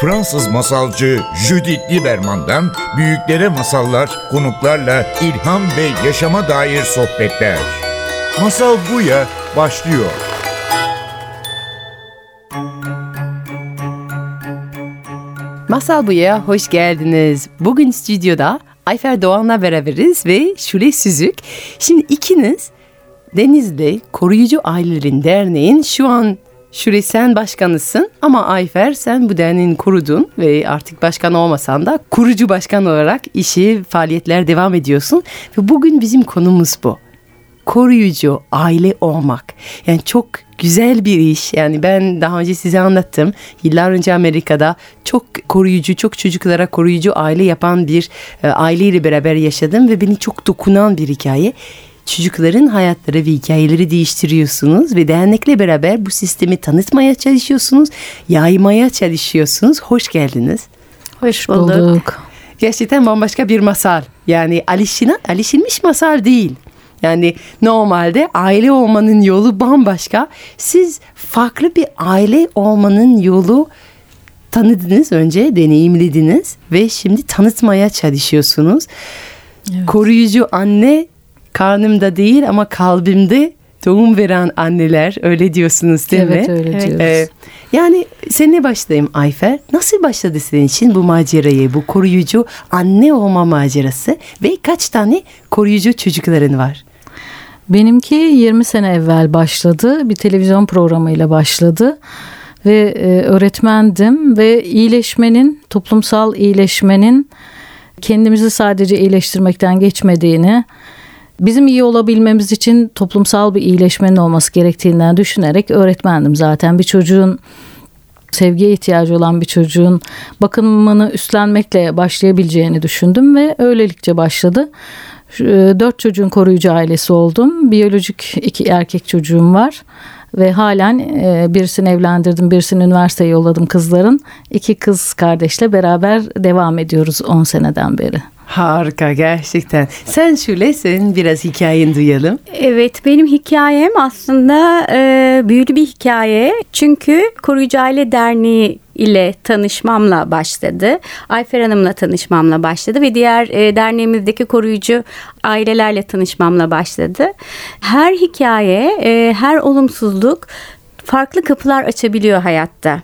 [0.00, 7.58] Fransız masalcı Judith Lieberman'dan büyüklere masallar, konuklarla ilham ve yaşama dair sohbetler.
[8.40, 9.26] Masal Buya
[9.56, 10.10] başlıyor.
[15.68, 17.48] Masal Buya hoş geldiniz.
[17.60, 21.34] Bugün stüdyoda Ayfer Doğan'la beraberiz ve Şule Süzük.
[21.78, 22.70] Şimdi ikiniz
[23.36, 26.38] Denizli Koruyucu Ailelerin Derneği'nin şu an
[26.72, 32.48] Şule sen başkanısın ama Ayfer sen bu derneğin kurudun ve artık başkan olmasan da kurucu
[32.48, 35.22] başkan olarak işi, faaliyetler devam ediyorsun.
[35.58, 36.98] Ve bugün bizim konumuz bu.
[37.66, 39.44] Koruyucu aile olmak.
[39.86, 40.26] Yani çok
[40.58, 41.54] güzel bir iş.
[41.54, 43.32] Yani ben daha önce size anlattım.
[43.62, 48.08] Yıllar önce Amerika'da çok koruyucu, çok çocuklara koruyucu aile yapan bir
[48.42, 51.52] e, aileyle beraber yaşadım ve beni çok dokunan bir hikaye
[52.16, 57.88] çocukların hayatları ve hikayeleri değiştiriyorsunuz ve dernekle beraber bu sistemi tanıtmaya çalışıyorsunuz,
[58.28, 59.80] yaymaya çalışıyorsunuz.
[59.82, 60.60] Hoş geldiniz.
[61.20, 61.76] Hoş bulduk.
[61.76, 62.22] bulduk.
[62.58, 64.02] Gerçekten bambaşka bir masal.
[64.26, 66.54] Yani alışına, alışılmış masal değil.
[67.02, 70.28] Yani normalde aile olmanın yolu bambaşka.
[70.58, 73.68] Siz farklı bir aile olmanın yolu
[74.50, 78.86] tanıdınız önce, deneyimlediniz ve şimdi tanıtmaya çalışıyorsunuz.
[79.74, 79.86] Evet.
[79.86, 81.06] Koruyucu anne
[81.52, 83.52] karnımda değil ama kalbimde
[83.86, 86.54] doğum veren anneler öyle diyorsunuz değil evet, mi?
[86.54, 87.00] Öyle evet diyoruz.
[87.00, 87.28] Ee,
[87.72, 89.58] yani seninle başlayayım Ayfer.
[89.72, 95.92] Nasıl başladı senin için bu macerayı, bu koruyucu anne olma macerası ve kaç tane koruyucu
[95.92, 96.84] çocukların var?
[97.68, 100.08] Benimki 20 sene evvel başladı.
[100.08, 101.98] Bir televizyon programıyla başladı
[102.66, 107.30] ve e, öğretmendim ve iyileşmenin, toplumsal iyileşmenin
[108.00, 110.64] kendimizi sadece iyileştirmekten geçmediğini,
[111.40, 116.78] bizim iyi olabilmemiz için toplumsal bir iyileşmenin olması gerektiğinden düşünerek öğretmendim zaten.
[116.78, 117.38] Bir çocuğun
[118.32, 120.00] sevgiye ihtiyacı olan bir çocuğun
[120.42, 124.70] bakımını üstlenmekle başlayabileceğini düşündüm ve öylelikle başladı.
[125.40, 125.44] E,
[125.80, 127.70] dört çocuğun koruyucu ailesi oldum.
[127.70, 129.82] Biyolojik iki erkek çocuğum var.
[130.38, 134.20] Ve halen e, birisini evlendirdim, birisini üniversiteye yolladım kızların.
[134.50, 138.22] İki kız kardeşle beraber devam ediyoruz 10 seneden beri.
[138.50, 139.88] Harika gerçekten.
[140.04, 142.38] Sen Şule senin biraz hikayeni duyalım.
[142.52, 146.54] Evet benim hikayem aslında e, büyülü bir hikaye.
[146.72, 150.98] Çünkü Koruyucu Aile Derneği ile tanışmamla başladı.
[151.28, 155.04] Ayfer Hanım'la tanışmamla başladı ve diğer e, derneğimizdeki koruyucu
[155.44, 157.26] ailelerle tanışmamla başladı.
[157.80, 160.46] Her hikaye, e, her olumsuzluk
[161.10, 163.00] farklı kapılar açabiliyor hayatta.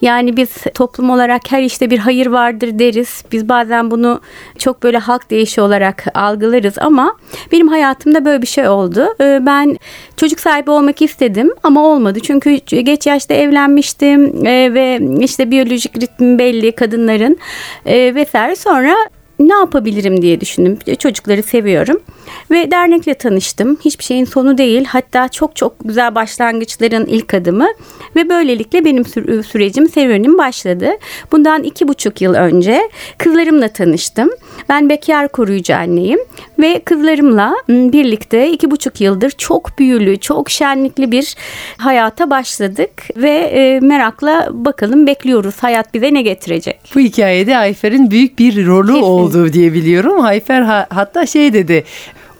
[0.00, 3.24] Yani biz toplum olarak her işte bir hayır vardır deriz.
[3.32, 4.20] Biz bazen bunu
[4.58, 7.16] çok böyle halk deyişi olarak algılarız ama
[7.52, 9.14] benim hayatımda böyle bir şey oldu.
[9.20, 9.78] Ee, ben
[10.16, 12.20] çocuk sahibi olmak istedim ama olmadı.
[12.20, 17.38] Çünkü geç yaşta evlenmiştim ee, ve işte biyolojik ritmi belli kadınların
[17.86, 18.56] ee, vesaire.
[18.56, 18.94] Sonra
[19.48, 20.78] ne yapabilirim diye düşündüm.
[20.98, 22.00] Çocukları seviyorum
[22.50, 23.78] ve dernekle tanıştım.
[23.84, 24.84] Hiçbir şeyin sonu değil.
[24.84, 27.68] Hatta çok çok güzel başlangıçların ilk adımı
[28.16, 29.04] ve böylelikle benim
[29.44, 30.90] sürecim, serüvenim başladı.
[31.32, 34.30] Bundan iki buçuk yıl önce kızlarımla tanıştım.
[34.68, 36.18] Ben bekar koruyucu anneyim
[36.58, 41.34] ve kızlarımla birlikte iki buçuk yıldır çok büyülü, çok şenlikli bir
[41.76, 46.80] hayata başladık ve e, merakla bakalım bekliyoruz hayat bize ne getirecek.
[46.94, 49.02] Bu hikayede Ayfer'in büyük bir rolü Kesin.
[49.02, 50.20] oldu diye biliyorum.
[50.20, 51.84] Ayfer ha, hatta şey dedi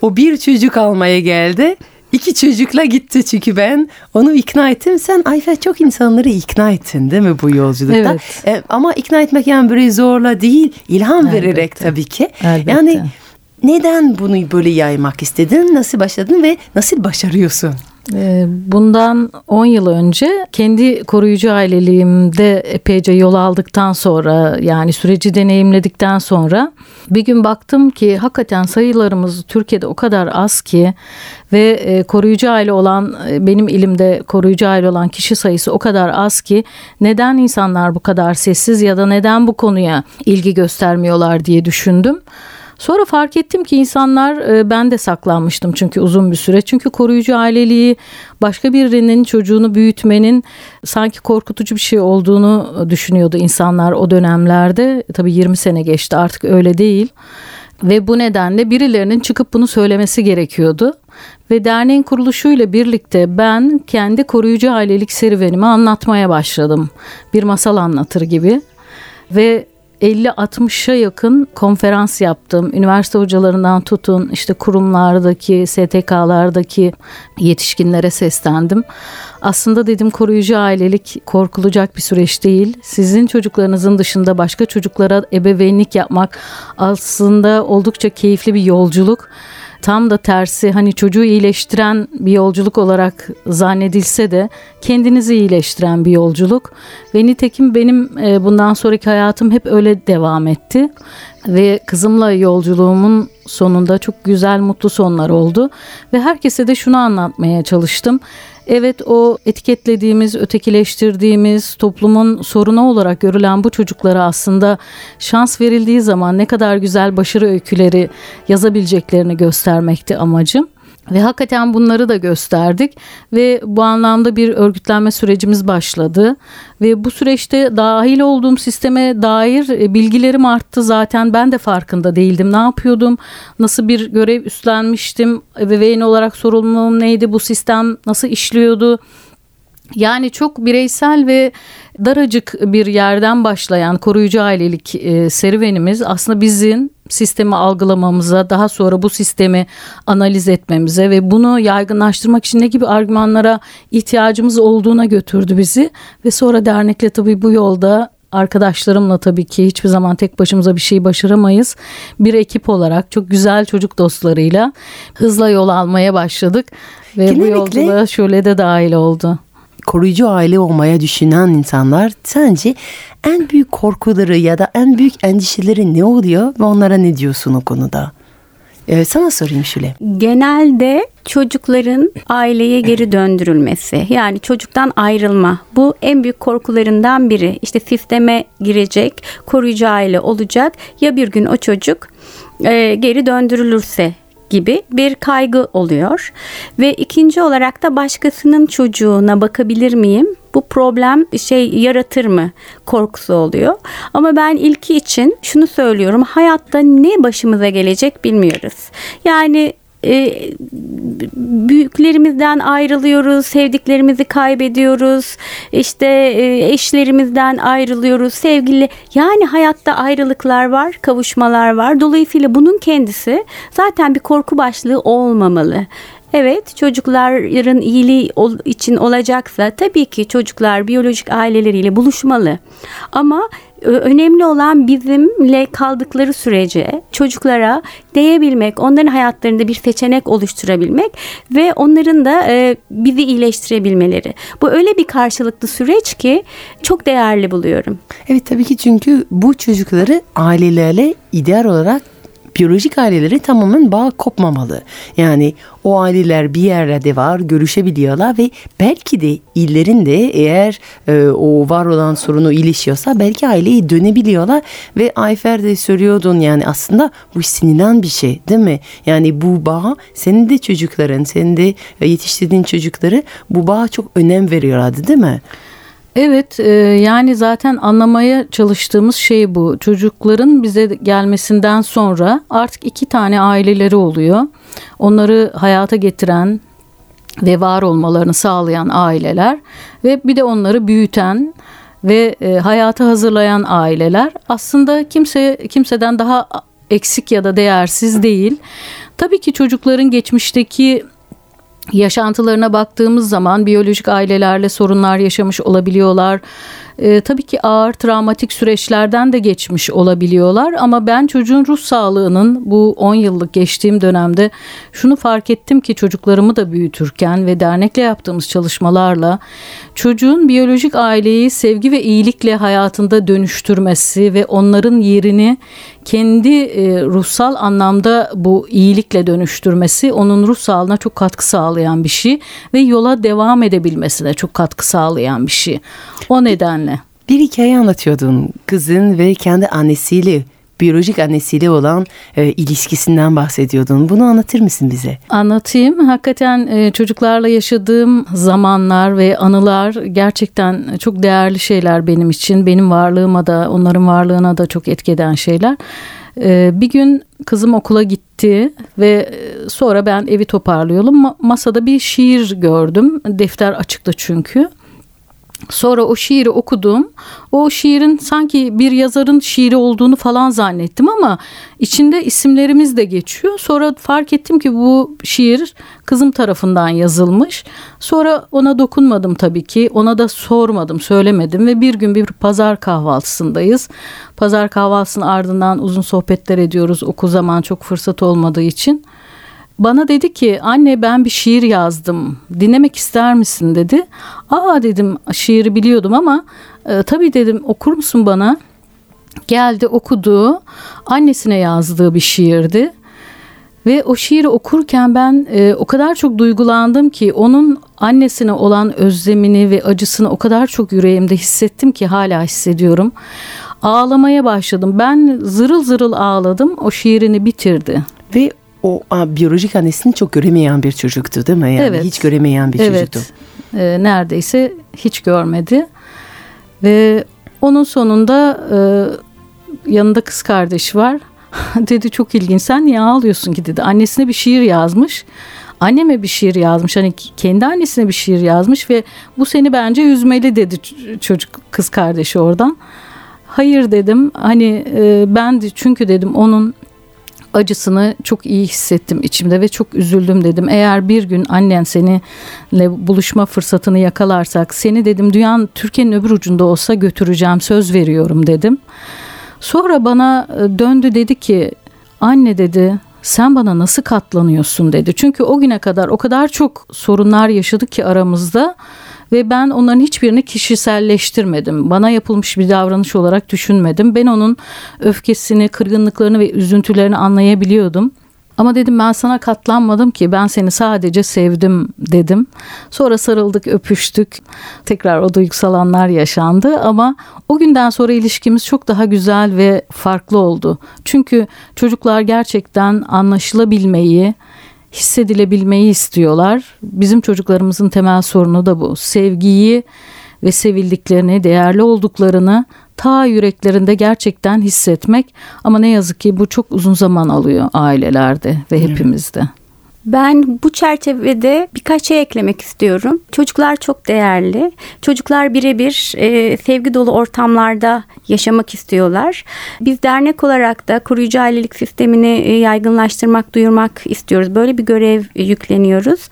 [0.02, 1.76] o bir çocuk almaya geldi.
[2.12, 4.98] İki çocukla gitti çünkü ben onu ikna ettim.
[4.98, 7.96] Sen Ayfer çok insanları ikna ettin değil mi bu yolculukta?
[8.10, 8.42] Evet.
[8.46, 11.42] E, ama ikna etmek yani böyle zorla değil, ilham Elbette.
[11.46, 12.28] vererek tabii ki.
[12.42, 12.70] Elbette.
[12.70, 13.02] Yani
[13.62, 15.74] neden bunu böyle yaymak istedin?
[15.74, 17.74] Nasıl başladın ve nasıl başarıyorsun?
[18.12, 26.18] Ee, bundan 10 yıl önce kendi koruyucu aileliğimde epeyce yol aldıktan sonra yani süreci deneyimledikten
[26.18, 26.72] sonra
[27.10, 30.94] bir gün baktım ki hakikaten sayılarımız Türkiye'de o kadar az ki
[31.52, 36.10] ve e, koruyucu aile olan e, benim ilimde koruyucu aile olan kişi sayısı o kadar
[36.14, 36.64] az ki
[37.00, 42.20] neden insanlar bu kadar sessiz ya da neden bu konuya ilgi göstermiyorlar diye düşündüm.
[42.78, 46.60] Sonra fark ettim ki insanlar e, ben de saklanmıştım çünkü uzun bir süre.
[46.60, 47.96] Çünkü koruyucu aileliği
[48.42, 50.44] başka birinin çocuğunu büyütmenin
[50.84, 55.04] sanki korkutucu bir şey olduğunu düşünüyordu insanlar o dönemlerde.
[55.14, 57.08] Tabii 20 sene geçti artık öyle değil.
[57.82, 60.92] Ve bu nedenle birilerinin çıkıp bunu söylemesi gerekiyordu.
[61.50, 66.90] Ve derneğin kuruluşuyla birlikte ben kendi koruyucu ailelik serüvenimi anlatmaya başladım.
[67.34, 68.60] Bir masal anlatır gibi.
[69.30, 69.66] Ve
[70.04, 72.70] 50-60'a yakın konferans yaptım.
[72.74, 76.92] Üniversite hocalarından tutun işte kurumlardaki, STK'lardaki
[77.38, 78.84] yetişkinlere seslendim.
[79.42, 82.76] Aslında dedim koruyucu ailelik korkulacak bir süreç değil.
[82.82, 86.38] Sizin çocuklarınızın dışında başka çocuklara ebeveynlik yapmak
[86.78, 89.28] aslında oldukça keyifli bir yolculuk
[89.84, 94.48] tam da tersi hani çocuğu iyileştiren bir yolculuk olarak zannedilse de
[94.80, 96.72] kendinizi iyileştiren bir yolculuk.
[97.14, 100.88] Ve nitekim benim e, bundan sonraki hayatım hep öyle devam etti.
[101.48, 105.70] Ve kızımla yolculuğumun sonunda çok güzel mutlu sonlar oldu.
[106.12, 108.20] Ve herkese de şunu anlatmaya çalıştım.
[108.66, 114.78] Evet o etiketlediğimiz, ötekileştirdiğimiz toplumun sorunu olarak görülen bu çocuklara aslında
[115.18, 118.10] şans verildiği zaman ne kadar güzel başarı öyküleri
[118.48, 120.68] yazabileceklerini göstermekti amacım.
[121.10, 122.96] Ve hakikaten bunları da gösterdik.
[123.32, 126.36] Ve bu anlamda bir örgütlenme sürecimiz başladı.
[126.80, 131.32] Ve bu süreçte dahil olduğum sisteme dair e, bilgilerim arttı zaten.
[131.32, 132.52] Ben de farkında değildim.
[132.52, 133.18] Ne yapıyordum,
[133.58, 138.98] nasıl bir görev üstlenmiştim, ebeveyn olarak sorumluluğum neydi, bu sistem nasıl işliyordu?
[139.94, 141.52] Yani çok bireysel ve
[142.04, 149.10] daracık bir yerden başlayan koruyucu ailelik e, serüvenimiz aslında bizim sistemi algılamamıza, daha sonra bu
[149.10, 149.66] sistemi
[150.06, 153.60] analiz etmemize ve bunu yaygınlaştırmak için ne gibi argümanlara
[153.90, 155.90] ihtiyacımız olduğuna götürdü bizi.
[156.24, 161.04] Ve sonra dernekle tabii bu yolda arkadaşlarımla tabii ki hiçbir zaman tek başımıza bir şey
[161.04, 161.76] başaramayız.
[162.20, 164.72] Bir ekip olarak çok güzel çocuk dostlarıyla
[165.14, 166.66] hızla yol almaya başladık.
[167.16, 167.44] Ve Genellikle...
[167.44, 169.38] bu yolculuğa şöyle de dahil oldu
[169.86, 172.74] koruyucu aile olmaya düşünen insanlar sence
[173.26, 177.60] en büyük korkuları ya da en büyük endişeleri ne oluyor ve onlara ne diyorsun o
[177.60, 178.12] konuda?
[178.88, 179.94] Ee, sana sorayım şöyle.
[180.18, 187.58] Genelde çocukların aileye geri döndürülmesi yani çocuktan ayrılma bu en büyük korkularından biri.
[187.62, 192.08] İşte sisteme girecek, koruyucu aile olacak ya bir gün o çocuk
[192.64, 194.14] e, geri döndürülürse
[194.50, 196.32] gibi bir kaygı oluyor.
[196.78, 200.26] Ve ikinci olarak da başkasının çocuğuna bakabilir miyim?
[200.54, 202.50] Bu problem şey yaratır mı
[202.86, 203.74] korkusu oluyor.
[204.14, 206.22] Ama ben ilki için şunu söylüyorum.
[206.22, 208.90] Hayatta ne başımıza gelecek bilmiyoruz.
[209.24, 209.72] Yani
[210.04, 210.50] e,
[211.68, 215.36] büyüklerimizden ayrılıyoruz, sevdiklerimizi kaybediyoruz,
[215.72, 222.00] işte e, eşlerimizden ayrılıyoruz, sevgili yani hayatta ayrılıklar var, kavuşmalar var.
[222.00, 225.86] Dolayısıyla bunun kendisi zaten bir korku başlığı olmamalı.
[226.32, 228.30] Evet çocukların iyiliği
[228.64, 232.58] için olacaksa tabii ki çocuklar biyolojik aileleriyle buluşmalı.
[233.12, 233.48] Ama
[233.84, 237.82] önemli olan bizimle kaldıkları sürece çocuklara
[238.14, 241.12] değebilmek, onların hayatlarında bir seçenek oluşturabilmek
[241.54, 244.34] ve onların da e, bizi iyileştirebilmeleri.
[244.62, 246.42] Bu öyle bir karşılıklı süreç ki
[246.82, 247.98] çok değerli buluyorum.
[248.28, 252.13] Evet tabii ki çünkü bu çocukları ailelerle ideal olarak
[252.56, 254.82] biyolojik aileleri tamamen bağ kopmamalı.
[255.16, 255.54] Yani
[255.84, 262.14] o aileler bir yerde var, görüşebiliyorlar ve belki de illerinde eğer e, o var olan
[262.14, 264.62] sorunu ilişiyorsa belki aileye dönebiliyorlar
[264.96, 268.80] ve Ayfer de söylüyordun yani aslında bu sinirlen bir şey değil mi?
[269.06, 275.06] Yani bu bağ senin de çocukların, senin de yetiştirdiğin çocukları bu bağa çok önem veriyorlardı
[275.06, 275.40] değil mi?
[276.16, 276.70] Evet e,
[277.00, 279.78] yani zaten anlamaya çalıştığımız şey bu.
[279.78, 284.42] Çocukların bize gelmesinden sonra artık iki tane aileleri oluyor.
[284.98, 286.60] Onları hayata getiren
[287.42, 289.58] ve var olmalarını sağlayan aileler
[290.04, 291.54] ve bir de onları büyüten
[292.04, 296.48] ve e, hayata hazırlayan aileler aslında kimse kimseden daha
[296.90, 298.56] eksik ya da değersiz değil.
[299.16, 301.04] Tabii ki çocukların geçmişteki
[301.92, 306.40] yaşantılarına baktığımız zaman biyolojik ailelerle sorunlar yaşamış olabiliyorlar
[306.98, 312.94] e, tabii ki ağır travmatik süreçlerden de geçmiş olabiliyorlar ama ben çocuğun ruh sağlığının bu
[312.96, 314.50] 10 yıllık geçtiğim dönemde
[314.92, 319.38] şunu fark ettim ki çocuklarımı da büyütürken ve dernekle yaptığımız çalışmalarla
[319.94, 325.58] çocuğun biyolojik aileyi sevgi ve iyilikle hayatında dönüştürmesi ve onların yerini
[326.04, 332.40] kendi e, ruhsal anlamda bu iyilikle dönüştürmesi onun ruh sağlığına çok katkı sağlayan bir şey
[332.74, 335.80] ve yola devam edebilmesine çok katkı sağlayan bir şey.
[336.28, 336.83] O nedenle.
[337.28, 340.42] Bir hikaye anlatıyordun kızın ve kendi annesiyle
[340.80, 344.08] biyolojik annesiyle olan e, ilişkisinden bahsediyordun.
[344.08, 345.18] Bunu anlatır mısın bize?
[345.28, 345.98] Anlatayım.
[345.98, 352.66] Hakikaten e, çocuklarla yaşadığım zamanlar ve anılar gerçekten çok değerli şeyler benim için.
[352.66, 355.76] Benim varlığıma da onların varlığına da çok etkeden şeyler.
[356.40, 361.34] E, bir gün kızım okula gitti ve e, sonra ben evi toparlıyorum.
[361.38, 363.20] Masada bir şiir gördüm.
[363.26, 364.68] Defter açıktı çünkü.
[365.70, 367.08] Sonra o şiiri okudum.
[367.52, 371.38] O şiirin sanki bir yazarın şiiri olduğunu falan zannettim ama
[371.78, 373.58] içinde isimlerimiz de geçiyor.
[373.58, 377.64] Sonra fark ettim ki bu şiir kızım tarafından yazılmış.
[378.00, 379.90] Sonra ona dokunmadım tabii ki.
[379.94, 383.88] Ona da sormadım, söylemedim ve bir gün bir pazar kahvaltısındayız.
[384.36, 387.02] Pazar kahvaltısının ardından uzun sohbetler ediyoruz.
[387.02, 389.04] Oku zaman çok fırsat olmadığı için.
[389.78, 394.06] Bana dedi ki anne ben bir şiir yazdım dinlemek ister misin dedi.
[394.50, 396.44] Aa dedim şiiri biliyordum ama
[396.86, 398.56] e, tabii dedim okur musun bana?
[399.48, 400.60] Geldi okudu
[401.06, 402.92] annesine yazdığı bir şiirdi.
[403.86, 409.70] Ve o şiiri okurken ben e, o kadar çok duygulandım ki onun annesine olan özlemini
[409.70, 413.12] ve acısını o kadar çok yüreğimde hissettim ki hala hissediyorum.
[413.82, 414.98] Ağlamaya başladım.
[414.98, 416.74] Ben zırıl zırıl ağladım.
[416.78, 418.02] O şiirini bitirdi.
[418.34, 418.50] Ve
[418.84, 421.74] o a, biyolojik annesini çok göremeyen bir çocuktu değil mi?
[421.74, 422.04] Yani Evet.
[422.04, 423.12] hiç göremeyen bir evet.
[423.12, 423.34] çocuktu.
[423.76, 425.86] E, neredeyse hiç görmedi.
[426.82, 427.24] Ve
[427.62, 428.78] onun sonunda e,
[429.92, 431.20] yanında kız kardeşi var.
[431.76, 433.82] dedi çok ilginç sen niye ağlıyorsun ki dedi.
[433.82, 435.24] Annesine bir şiir yazmış.
[435.80, 436.96] Anneme bir şiir yazmış.
[436.96, 439.02] Hani kendi annesine bir şiir yazmış ve
[439.38, 440.76] bu seni bence üzmeli dedi
[441.20, 442.76] çocuk kız kardeşi oradan.
[443.46, 444.30] Hayır dedim.
[444.34, 446.74] Hani e, ben de çünkü dedim onun
[447.56, 450.68] acısını çok iyi hissettim içimde ve çok üzüldüm dedim.
[450.68, 456.94] Eğer bir gün annen seninle buluşma fırsatını yakalarsak seni dedim dünyanın Türkiye'nin öbür ucunda olsa
[456.94, 458.78] götüreceğim söz veriyorum dedim.
[459.60, 461.72] Sonra bana e, döndü dedi ki
[462.20, 465.14] anne dedi sen bana nasıl katlanıyorsun dedi.
[465.14, 468.74] Çünkü o güne kadar o kadar çok sorunlar yaşadık ki aramızda
[469.34, 471.90] ve ben onların hiçbirini kişiselleştirmedim.
[471.90, 474.14] Bana yapılmış bir davranış olarak düşünmedim.
[474.14, 474.56] Ben onun
[475.00, 478.10] öfkesini, kırgınlıklarını ve üzüntülerini anlayabiliyordum.
[478.58, 482.46] Ama dedim ben sana katlanmadım ki ben seni sadece sevdim dedim.
[482.90, 484.38] Sonra sarıldık, öpüştük.
[484.86, 487.16] Tekrar o duygusal anlar yaşandı ama
[487.48, 490.78] o günden sonra ilişkimiz çok daha güzel ve farklı oldu.
[491.04, 494.34] Çünkü çocuklar gerçekten anlaşılabilmeyi,
[494.94, 496.64] hissedilebilmeyi istiyorlar.
[496.82, 498.96] Bizim çocuklarımızın temel sorunu da bu.
[498.96, 499.82] Sevgiyi
[500.42, 502.64] ve sevildiklerini, değerli olduklarını
[502.96, 505.34] ta yüreklerinde gerçekten hissetmek.
[505.64, 509.48] Ama ne yazık ki bu çok uzun zaman alıyor ailelerde ve hepimizde.
[510.06, 513.22] Ben bu çerçevede birkaç şey eklemek istiyorum.
[513.32, 514.72] Çocuklar çok değerli.
[515.02, 519.44] Çocuklar birebir e, sevgi dolu ortamlarda yaşamak istiyorlar.
[519.80, 524.54] Biz dernek olarak da koruyucu ailelik sistemini e, yaygınlaştırmak, duyurmak istiyoruz.
[524.54, 526.28] Böyle bir görev e, yükleniyoruz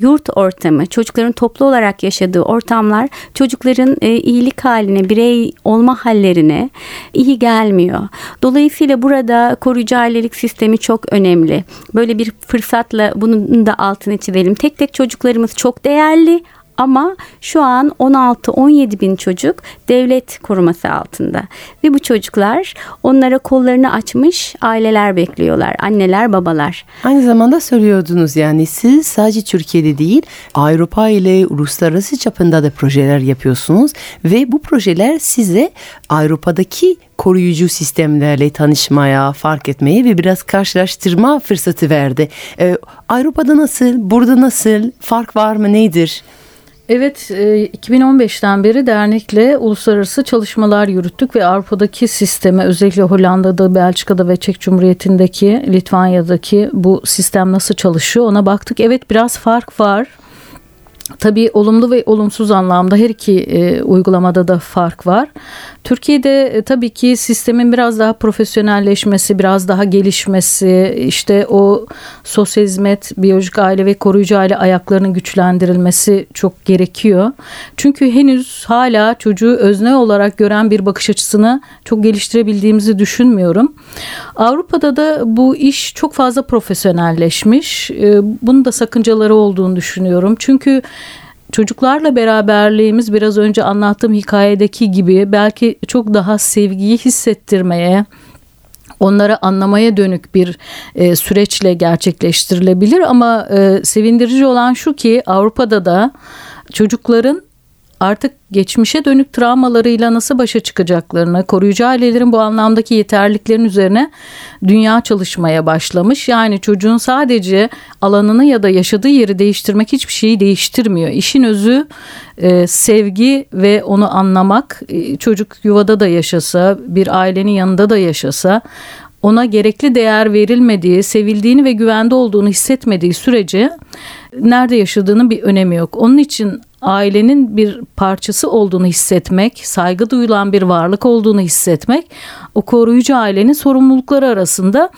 [0.00, 6.70] yurt ortamı, çocukların toplu olarak yaşadığı ortamlar çocukların e, iyilik haline, birey olma hallerine
[7.14, 8.08] iyi gelmiyor.
[8.42, 11.64] Dolayısıyla burada koruyucu ailelik sistemi çok önemli.
[11.94, 14.54] Böyle bir fırsatla bunun da altını çizelim.
[14.54, 16.44] Tek tek çocuklarımız çok değerli
[16.76, 19.56] ama şu an 16-17 bin çocuk
[19.88, 21.42] devlet koruması altında.
[21.84, 25.76] Ve bu çocuklar onlara kollarını açmış aileler bekliyorlar.
[25.78, 26.84] Anneler, babalar.
[27.04, 30.22] Aynı zamanda söylüyordunuz yani siz sadece Türkiye'de değil
[30.54, 33.92] Avrupa ile uluslararası çapında da projeler yapıyorsunuz
[34.24, 35.70] ve bu projeler size
[36.08, 42.28] Avrupa'daki koruyucu sistemlerle tanışmaya, fark etmeye ve biraz karşılaştırma fırsatı verdi.
[42.60, 42.78] Ee,
[43.08, 46.22] Avrupa'da nasıl, burada nasıl, fark var mı, nedir?
[46.88, 54.36] Evet, e, 2015'ten beri dernekle uluslararası çalışmalar yürüttük ve Avrupa'daki sisteme özellikle Hollanda'da, Belçika'da ve
[54.36, 58.80] Çek Cumhuriyeti'ndeki, Litvanya'daki bu sistem nasıl çalışıyor ona baktık.
[58.80, 60.06] Evet biraz fark var.
[61.18, 65.28] Tabii olumlu ve olumsuz anlamda her iki e, uygulamada da fark var.
[65.86, 71.86] Türkiye'de e, tabii ki sistemin biraz daha profesyonelleşmesi, biraz daha gelişmesi, işte o
[72.24, 77.32] sosyal hizmet, biyolojik aile ve koruyucu aile ayaklarının güçlendirilmesi çok gerekiyor.
[77.76, 83.74] Çünkü henüz hala çocuğu özne olarak gören bir bakış açısını çok geliştirebildiğimizi düşünmüyorum.
[84.36, 87.90] Avrupa'da da bu iş çok fazla profesyonelleşmiş.
[87.90, 90.34] E, bunun da sakıncaları olduğunu düşünüyorum.
[90.38, 90.82] Çünkü
[91.52, 98.04] çocuklarla beraberliğimiz biraz önce anlattığım hikayedeki gibi belki çok daha sevgiyi hissettirmeye,
[99.00, 100.58] onları anlamaya dönük bir
[100.94, 103.00] e, süreçle gerçekleştirilebilir.
[103.00, 106.12] Ama e, sevindirici olan şu ki Avrupa'da da
[106.72, 107.45] çocukların
[108.00, 114.10] artık geçmişe dönük travmalarıyla nasıl başa çıkacaklarını, koruyucu ailelerin bu anlamdaki yeterliliklerin üzerine
[114.66, 116.28] dünya çalışmaya başlamış.
[116.28, 117.68] Yani çocuğun sadece
[118.00, 121.10] alanını ya da yaşadığı yeri değiştirmek hiçbir şeyi değiştirmiyor.
[121.10, 121.86] İşin özü
[122.38, 124.82] e, sevgi ve onu anlamak.
[124.88, 128.62] E, çocuk yuvada da yaşasa, bir ailenin yanında da yaşasa
[129.22, 133.70] ona gerekli değer verilmediği, sevildiğini ve güvende olduğunu hissetmediği sürece
[134.40, 135.96] nerede yaşadığının bir önemi yok.
[135.96, 142.10] Onun için ailenin bir parçası olduğunu hissetmek, saygı duyulan bir varlık olduğunu hissetmek
[142.54, 144.90] o koruyucu ailenin sorumlulukları arasında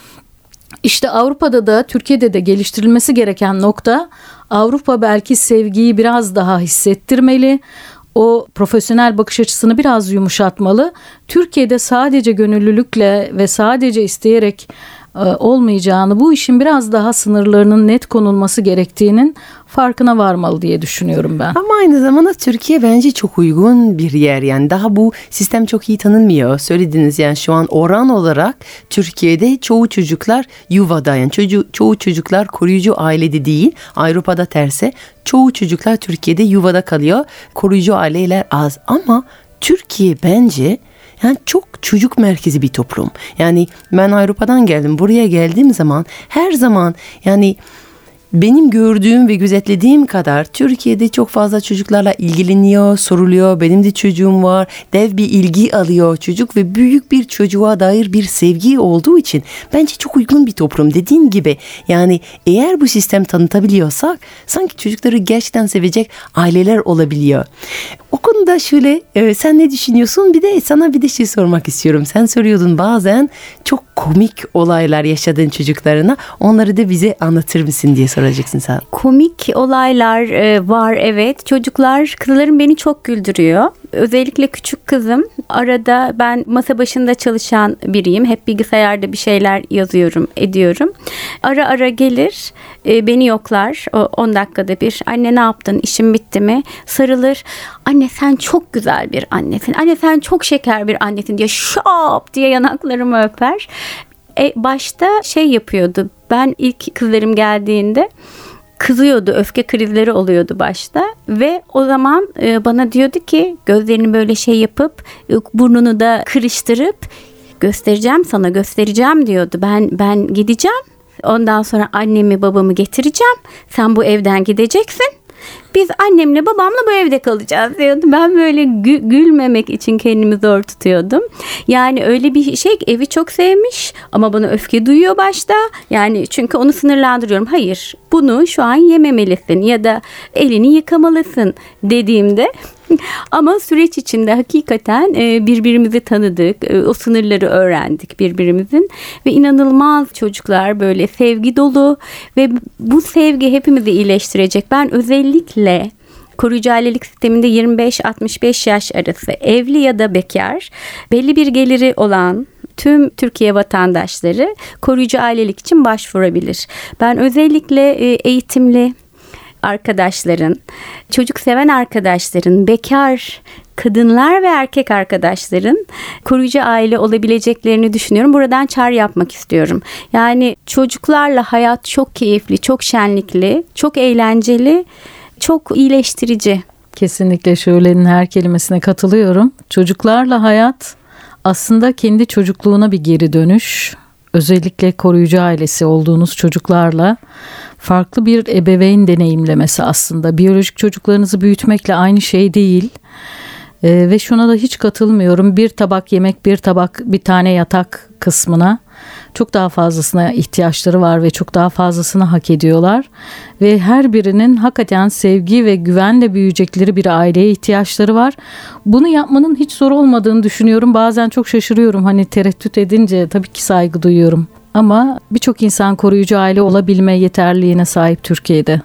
[0.83, 4.09] işte Avrupa'da da Türkiye'de de geliştirilmesi gereken nokta
[4.51, 7.61] Avrupa belki sevgiyi biraz daha hissettirmeli.
[8.15, 10.93] O profesyonel bakış açısını biraz yumuşatmalı.
[11.29, 14.69] Türkiye'de sadece gönüllülükle ve sadece isteyerek
[15.15, 19.37] e, olmayacağını, bu işin biraz daha sınırlarının net konulması gerektiğinin
[19.69, 21.55] farkına varmalı diye düşünüyorum ben.
[21.55, 24.43] Ama aynı zamanda Türkiye bence çok uygun bir yer.
[24.43, 26.59] Yani daha bu sistem çok iyi tanınmıyor.
[26.59, 28.57] Söylediniz yani şu an oran olarak
[28.91, 33.73] Türkiye'de çoğu çocuklar yuvada yani çoğu, çoğu çocuklar koruyucu ailede değil.
[33.97, 34.93] Avrupa'da terse
[35.25, 37.25] çoğu çocuklar Türkiye'de yuvada kalıyor.
[37.55, 39.25] Koruyucu aileler az ama
[39.61, 40.79] Türkiye bence
[41.23, 43.11] yani çok çocuk merkezi bir toplum.
[43.39, 44.99] Yani ben Avrupa'dan geldim.
[44.99, 46.95] Buraya geldiğim zaman her zaman
[47.25, 47.57] yani
[48.33, 53.61] benim gördüğüm ve gözetlediğim kadar Türkiye'de çok fazla çocuklarla ilgileniyor, soruluyor.
[53.61, 54.67] Benim de çocuğum var.
[54.93, 59.43] Dev bir ilgi alıyor çocuk ve büyük bir çocuğa dair bir sevgi olduğu için
[59.73, 60.95] bence çok uygun bir toplum.
[60.95, 61.59] Dediğim gibi
[61.89, 67.45] yani eğer bu sistem tanıtabiliyorsak sanki çocukları gerçekten sevecek aileler olabiliyor.
[68.13, 70.35] O konuda şöyle e, sen ne düşünüyorsun?
[70.35, 72.07] Bir de sana bir de şey sormak istiyorum.
[72.07, 73.31] Sen soruyordun bazen
[73.65, 76.17] çok komik olaylar yaşadığın çocuklarına.
[76.41, 78.81] Onları da bize anlatır mısın diye soracaksın sen.
[78.93, 81.47] Komik olaylar e, var evet.
[81.47, 83.65] Çocuklar, kızlarım beni çok güldürüyor.
[83.93, 85.25] Özellikle küçük kızım.
[85.49, 88.25] Arada ben masa başında çalışan biriyim.
[88.25, 90.93] Hep bilgisayarda bir şeyler yazıyorum, ediyorum.
[91.43, 92.53] Ara ara gelir,
[92.87, 93.85] e, beni yoklar.
[93.93, 95.01] 10 dakikada bir.
[95.07, 95.81] Anne ne yaptın?
[95.83, 96.63] İşim bitti mi?
[96.87, 97.45] Sarılır.
[97.85, 99.73] Anne sen çok güzel bir annesin.
[99.73, 103.69] Anne sen çok şeker bir annesin diye şap diye yanaklarımı öper.
[104.39, 106.11] E, başta şey yapıyordu.
[106.31, 108.11] Ben ilk kızlarım geldiğinde
[108.79, 114.59] kızıyordu, öfke krizleri oluyordu başta ve o zaman e, bana diyordu ki gözlerini böyle şey
[114.59, 115.03] yapıp
[115.55, 116.97] burnunu da kırıştırıp
[117.61, 119.59] göstereceğim sana göstereceğim diyordu.
[119.63, 120.85] Ben ben gideceğim.
[121.25, 123.37] Ondan sonra annemi babamı getireceğim.
[123.69, 125.07] Sen bu evden gideceksin.
[125.75, 128.07] Biz annemle babamla bu evde kalacağız diyordu.
[128.07, 131.23] Ben böyle gü- gülmemek için kendimi zor tutuyordum.
[131.69, 135.55] Yani öyle bir şey evi çok sevmiş ama bana öfke duyuyor başta.
[135.91, 137.47] Yani çünkü onu sınırlandırıyorum.
[137.47, 140.03] Hayır bunu şu an yememelisin ya da
[140.35, 142.53] elini yıkamalısın dediğimde
[143.31, 148.89] ama süreç içinde hakikaten e, birbirimizi tanıdık, e, o sınırları öğrendik birbirimizin
[149.27, 151.97] ve inanılmaz çocuklar böyle sevgi dolu
[152.37, 154.71] ve bu sevgi hepimizi iyileştirecek.
[154.71, 155.91] Ben özellikle
[156.39, 160.71] koruyucu ailelik sisteminde 25-65 yaş arası evli ya da bekar
[161.13, 162.47] belli bir geliri olan
[162.77, 166.67] tüm Türkiye vatandaşları koruyucu ailelik için başvurabilir.
[167.01, 168.95] Ben özellikle e, eğitimli
[169.63, 170.57] arkadaşların,
[171.11, 173.43] çocuk seven arkadaşların, bekar
[173.77, 175.87] kadınlar ve erkek arkadaşların
[176.25, 178.33] koruyucu aile olabileceklerini düşünüyorum.
[178.33, 179.83] Buradan çağrı yapmak istiyorum.
[180.13, 184.85] Yani çocuklarla hayat çok keyifli, çok şenlikli, çok eğlenceli,
[185.41, 186.63] çok iyileştirici.
[186.97, 189.53] Kesinlikle Şöle'nin her kelimesine katılıyorum.
[189.71, 190.97] Çocuklarla hayat
[191.45, 193.97] aslında kendi çocukluğuna bir geri dönüş.
[194.33, 197.17] Özellikle koruyucu ailesi olduğunuz çocuklarla
[197.79, 200.39] farklı bir ebeveyn deneyimlemesi aslında.
[200.39, 202.91] Biyolojik çocuklarınızı büyütmekle aynı şey değil.
[203.83, 205.57] Ee, ve şuna da hiç katılmıyorum.
[205.57, 208.79] Bir tabak yemek, bir tabak, bir tane yatak kısmına
[209.39, 213.11] çok daha fazlasına ihtiyaçları var ve çok daha fazlasını hak ediyorlar.
[213.61, 218.35] Ve her birinin hakikaten sevgi ve güvenle büyüyecekleri bir aileye ihtiyaçları var.
[218.87, 220.95] Bunu yapmanın hiç zor olmadığını düşünüyorum.
[220.95, 222.05] Bazen çok şaşırıyorum.
[222.05, 224.49] Hani tereddüt edince tabii ki saygı duyuyorum.
[224.75, 228.81] Ama birçok insan koruyucu aile olabilme yeterliğine sahip Türkiye'de.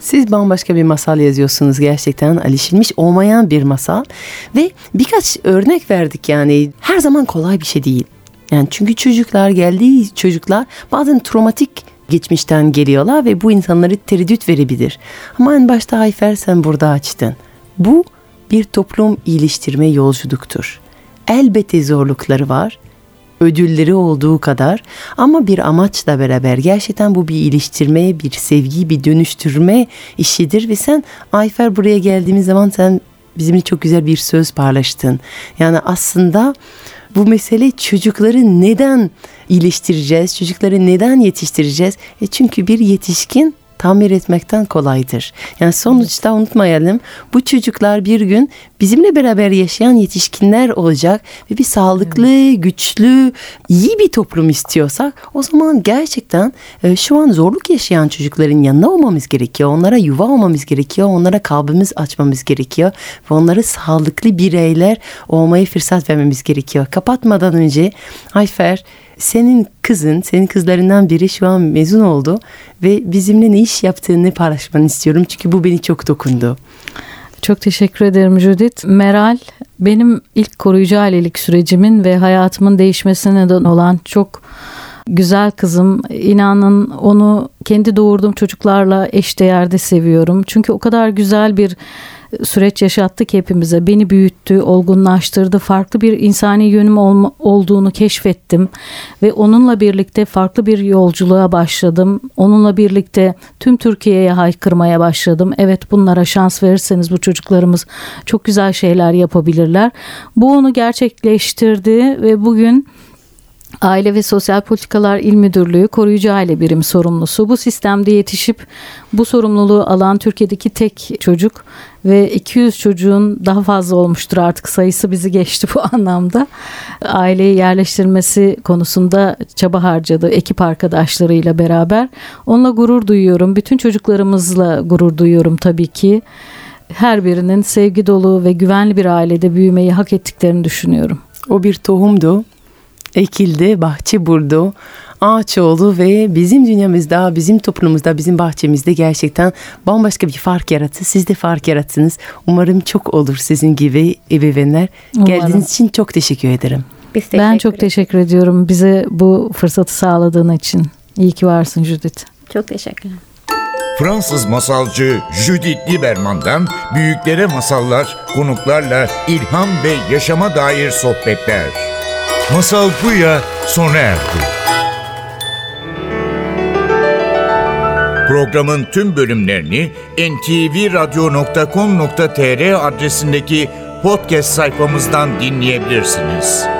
[0.00, 4.04] Siz bambaşka bir masal yazıyorsunuz gerçekten alışılmış olmayan bir masal
[4.56, 8.04] ve birkaç örnek verdik yani her zaman kolay bir şey değil.
[8.50, 11.70] Yani çünkü çocuklar geldiği çocuklar bazen travmatik
[12.10, 14.98] geçmişten geliyorlar ve bu insanları tereddüt verebilir.
[15.38, 17.36] Ama en başta Ayfer sen burada açtın.
[17.78, 18.04] Bu
[18.50, 20.80] bir toplum iyileştirme yolculuktur.
[21.28, 22.78] Elbette zorlukları var
[23.40, 24.82] ödülleri olduğu kadar
[25.16, 29.86] ama bir amaçla beraber gerçekten bu bir iyileştirme, bir sevgi, bir dönüştürme
[30.18, 33.00] işidir ve sen Ayfer buraya geldiğimiz zaman sen
[33.38, 35.20] bizimle çok güzel bir söz paylaştın.
[35.58, 36.54] Yani aslında
[37.16, 39.10] bu mesele çocukları neden
[39.48, 41.96] iyileştireceğiz, çocukları neden yetiştireceğiz?
[42.22, 45.32] E çünkü bir yetişkin tamir etmekten kolaydır.
[45.60, 47.00] Yani sonuçta unutmayalım
[47.32, 53.32] bu çocuklar bir gün bizimle beraber yaşayan yetişkinler olacak ve bir sağlıklı, güçlü,
[53.68, 59.28] iyi bir toplum istiyorsak o zaman gerçekten e, şu an zorluk yaşayan çocukların yanında olmamız
[59.28, 59.70] gerekiyor.
[59.70, 61.08] Onlara yuva olmamız gerekiyor.
[61.08, 62.92] Onlara kalbimiz açmamız gerekiyor
[63.30, 64.96] ve onları sağlıklı bireyler
[65.28, 66.86] olmayı fırsat vermemiz gerekiyor.
[66.86, 67.92] Kapatmadan önce
[68.34, 68.84] Ayfer
[69.18, 72.40] senin kızın, senin kızlarından biri şu an mezun oldu
[72.82, 75.24] ve bizimle ne iş yaptığını paylaşmanı istiyorum.
[75.28, 76.56] Çünkü bu beni çok dokundu.
[77.42, 78.84] Çok teşekkür ederim Judith.
[78.84, 79.38] Meral
[79.80, 84.42] benim ilk koruyucu ailelik sürecimin ve hayatımın değişmesine neden olan çok
[85.06, 86.02] güzel kızım.
[86.10, 90.42] İnanın onu kendi doğurduğum çocuklarla eşdeğerde seviyorum.
[90.46, 91.76] Çünkü o kadar güzel bir
[92.42, 93.86] süreç yaşattı ki hepimize.
[93.86, 95.58] Beni büyüttü, olgunlaştırdı.
[95.58, 96.98] Farklı bir insani yönüm
[97.38, 98.68] olduğunu keşfettim.
[99.22, 102.20] Ve onunla birlikte farklı bir yolculuğa başladım.
[102.36, 105.52] Onunla birlikte tüm Türkiye'ye haykırmaya başladım.
[105.58, 107.86] Evet bunlara şans verirseniz bu çocuklarımız
[108.26, 109.90] çok güzel şeyler yapabilirler.
[110.36, 112.86] Bu onu gerçekleştirdi ve bugün
[113.80, 117.48] Aile ve Sosyal Politikalar İl Müdürlüğü Koruyucu Aile Birimi sorumlusu.
[117.48, 118.66] Bu sistemde yetişip
[119.12, 121.52] bu sorumluluğu alan Türkiye'deki tek çocuk
[122.04, 126.46] ve 200 çocuğun daha fazla olmuştur artık sayısı bizi geçti bu anlamda.
[127.02, 132.08] Aileyi yerleştirmesi konusunda çaba harcadı ekip arkadaşlarıyla beraber.
[132.46, 133.56] Onunla gurur duyuyorum.
[133.56, 136.22] Bütün çocuklarımızla gurur duyuyorum tabii ki.
[136.88, 141.18] Her birinin sevgi dolu ve güvenli bir ailede büyümeyi hak ettiklerini düşünüyorum.
[141.48, 142.44] O bir tohumdu
[143.18, 144.72] ekildi, bahçe buldu,
[145.20, 149.52] ağaç oldu ve bizim dünyamızda, bizim toplumumuzda, bizim bahçemizde gerçekten
[149.86, 151.04] bambaşka bir fark yarattı.
[151.04, 152.18] Siz de fark yarattınız.
[152.46, 154.88] Umarım çok olur sizin gibi ebeveynler.
[155.16, 155.34] Umarım.
[155.34, 156.84] Geldiğiniz için çok teşekkür ederim.
[157.14, 160.86] Biz teşekkür Ben çok teşekkür ediyorum bize bu fırsatı sağladığın için.
[161.16, 162.24] İyi ki varsın Judith.
[162.52, 163.18] Çok teşekkürler.
[163.98, 171.87] Fransız masalcı Judith Lieberman'dan büyüklere masallar, konuklarla ilham ve yaşama dair sohbetler.
[172.52, 174.38] Masal Buya sona erdi.
[178.28, 183.70] Programın tüm bölümlerini ntvradio.com.tr adresindeki
[184.02, 186.77] podcast sayfamızdan dinleyebilirsiniz.